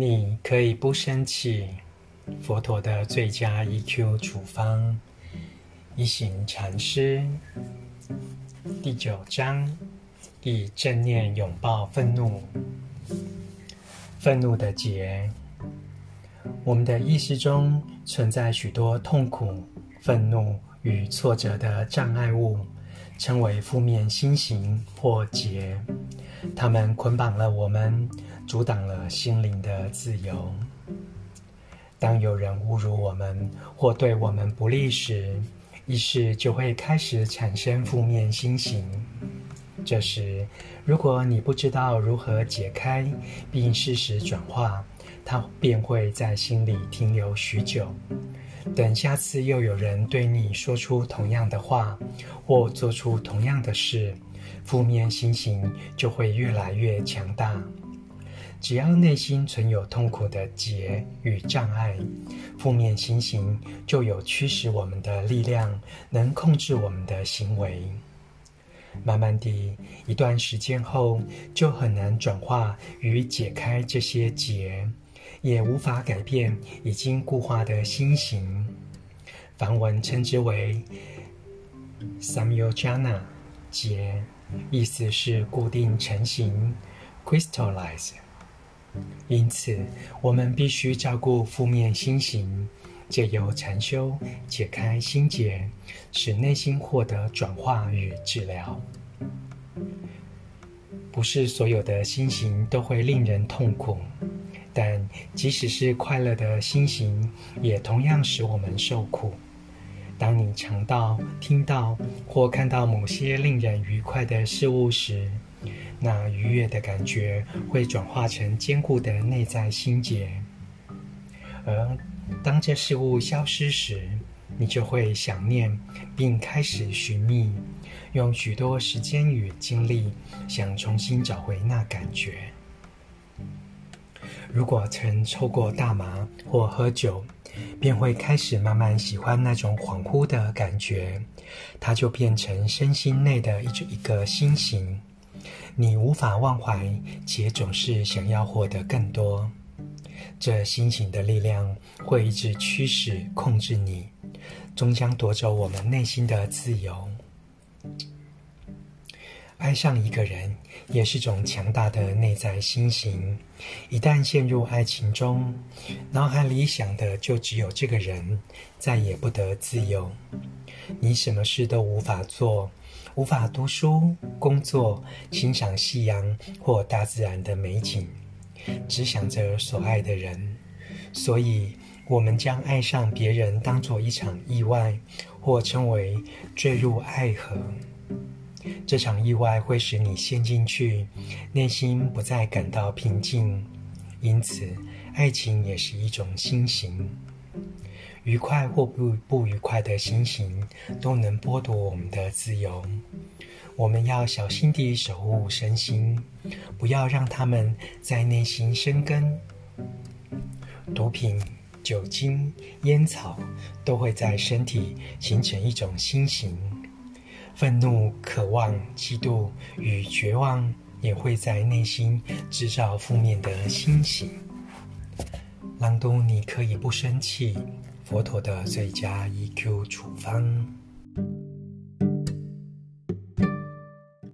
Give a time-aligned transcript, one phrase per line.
[0.00, 1.68] 你可以不生气，
[2.40, 4.98] 佛陀的最佳 EQ 处方，
[5.94, 7.22] 一行禅师，
[8.82, 9.70] 第九章，
[10.42, 12.42] 以正念拥抱愤怒。
[14.18, 15.30] 愤怒的结，
[16.64, 19.62] 我们的意识中存在许多痛苦、
[20.00, 22.58] 愤怒与挫折的障碍物，
[23.18, 25.78] 称为负面心型或结。
[26.56, 28.08] 它们捆绑了我们。
[28.50, 30.52] 阻挡了心灵的自由。
[32.00, 35.40] 当有人侮辱我们或对我们不利时，
[35.86, 38.84] 意识就会开始产生负面心情。
[39.84, 40.44] 这时，
[40.84, 43.08] 如果你不知道如何解开
[43.52, 44.84] 并适时转化，
[45.24, 47.94] 它便会在心里停留许久。
[48.74, 51.96] 等下次又有人对你说出同样的话
[52.44, 54.12] 或做出同样的事，
[54.64, 57.54] 负面心情就会越来越强大。
[58.60, 61.96] 只要内心存有痛苦的结与障碍，
[62.58, 65.80] 负面心型就有驱使我们的力量，
[66.10, 67.82] 能控制我们的行为。
[69.02, 69.74] 慢慢地，
[70.06, 71.22] 一段时间后，
[71.54, 74.86] 就很难转化与解开这些结，
[75.40, 78.66] 也无法改变已经固化的心型。
[79.56, 80.82] 梵文称之为
[82.20, 83.20] “samyojana”
[83.70, 84.22] 结，
[84.70, 86.74] 意思是固定成型
[87.24, 88.12] （crystallize）。
[89.28, 89.78] 因此，
[90.20, 92.68] 我们必须照顾负面心型，
[93.08, 94.16] 借由禅修
[94.48, 95.68] 解开心结，
[96.12, 98.80] 使内心获得转化与治疗。
[101.12, 103.98] 不是所有的心型都会令人痛苦，
[104.72, 107.30] 但即使是快乐的心型，
[107.60, 109.34] 也同样使我们受苦。
[110.16, 111.96] 当你尝到、听到
[112.28, 115.30] 或看到某些令人愉快的事物时，
[116.00, 120.32] 那愉悦的感觉会转化成坚固的内在心结，
[121.66, 121.98] 而
[122.42, 124.08] 当这事物消失时，
[124.56, 125.78] 你就会想念，
[126.16, 127.52] 并开始寻觅，
[128.12, 130.10] 用许多时间与精力
[130.48, 132.38] 想重新找回那感觉。
[134.52, 137.24] 如果曾抽过大麻或喝酒，
[137.78, 141.20] 便会开始慢慢喜欢那种恍惚的感觉，
[141.78, 144.98] 它就变成身心内的一种一个心型。
[145.80, 146.94] 你无法忘怀，
[147.24, 149.50] 且总是想要获得更多。
[150.38, 151.74] 这心情的力量
[152.04, 154.06] 会一直驱使、控制你，
[154.76, 157.08] 终将夺走我们内心的自由。
[159.60, 160.56] 爱上一个人
[160.88, 163.38] 也是种强大的内在心型。
[163.90, 165.54] 一旦陷入爱情中，
[166.10, 168.40] 脑海里想的就只有这个人，
[168.78, 170.10] 再也不得自由。
[170.98, 172.70] 你什么事都无法做。
[173.16, 178.08] 无法读书、工作、欣赏夕阳或大自然的美景，
[178.88, 180.56] 只想着所爱的人。
[181.12, 181.76] 所以，
[182.08, 184.98] 我们将爱上别人当作一场意外，
[185.38, 186.16] 或称为
[186.54, 187.56] 坠入爱河。
[188.86, 191.06] 这场意外会使你陷进去，
[191.52, 193.64] 内心不再感到平静。
[194.20, 194.68] 因此，
[195.14, 197.08] 爱情也是一种心型。
[198.24, 200.62] 愉快或不不愉快的心情，
[201.00, 202.84] 都能剥夺我们的自由。
[203.76, 206.22] 我们要小心地守护身心，
[206.76, 209.40] 不要让他们在内心生根。
[210.94, 211.40] 毒品、
[211.82, 212.52] 酒精、
[212.82, 213.38] 烟草
[213.86, 216.58] 都会在身体形成一种心型。
[217.60, 224.30] 愤怒、渴望、嫉妒与绝望也会在内心制造负面的心情。
[225.78, 227.58] 朗读，你可以不生气。
[228.02, 230.66] 佛陀的最佳 EQ 处方。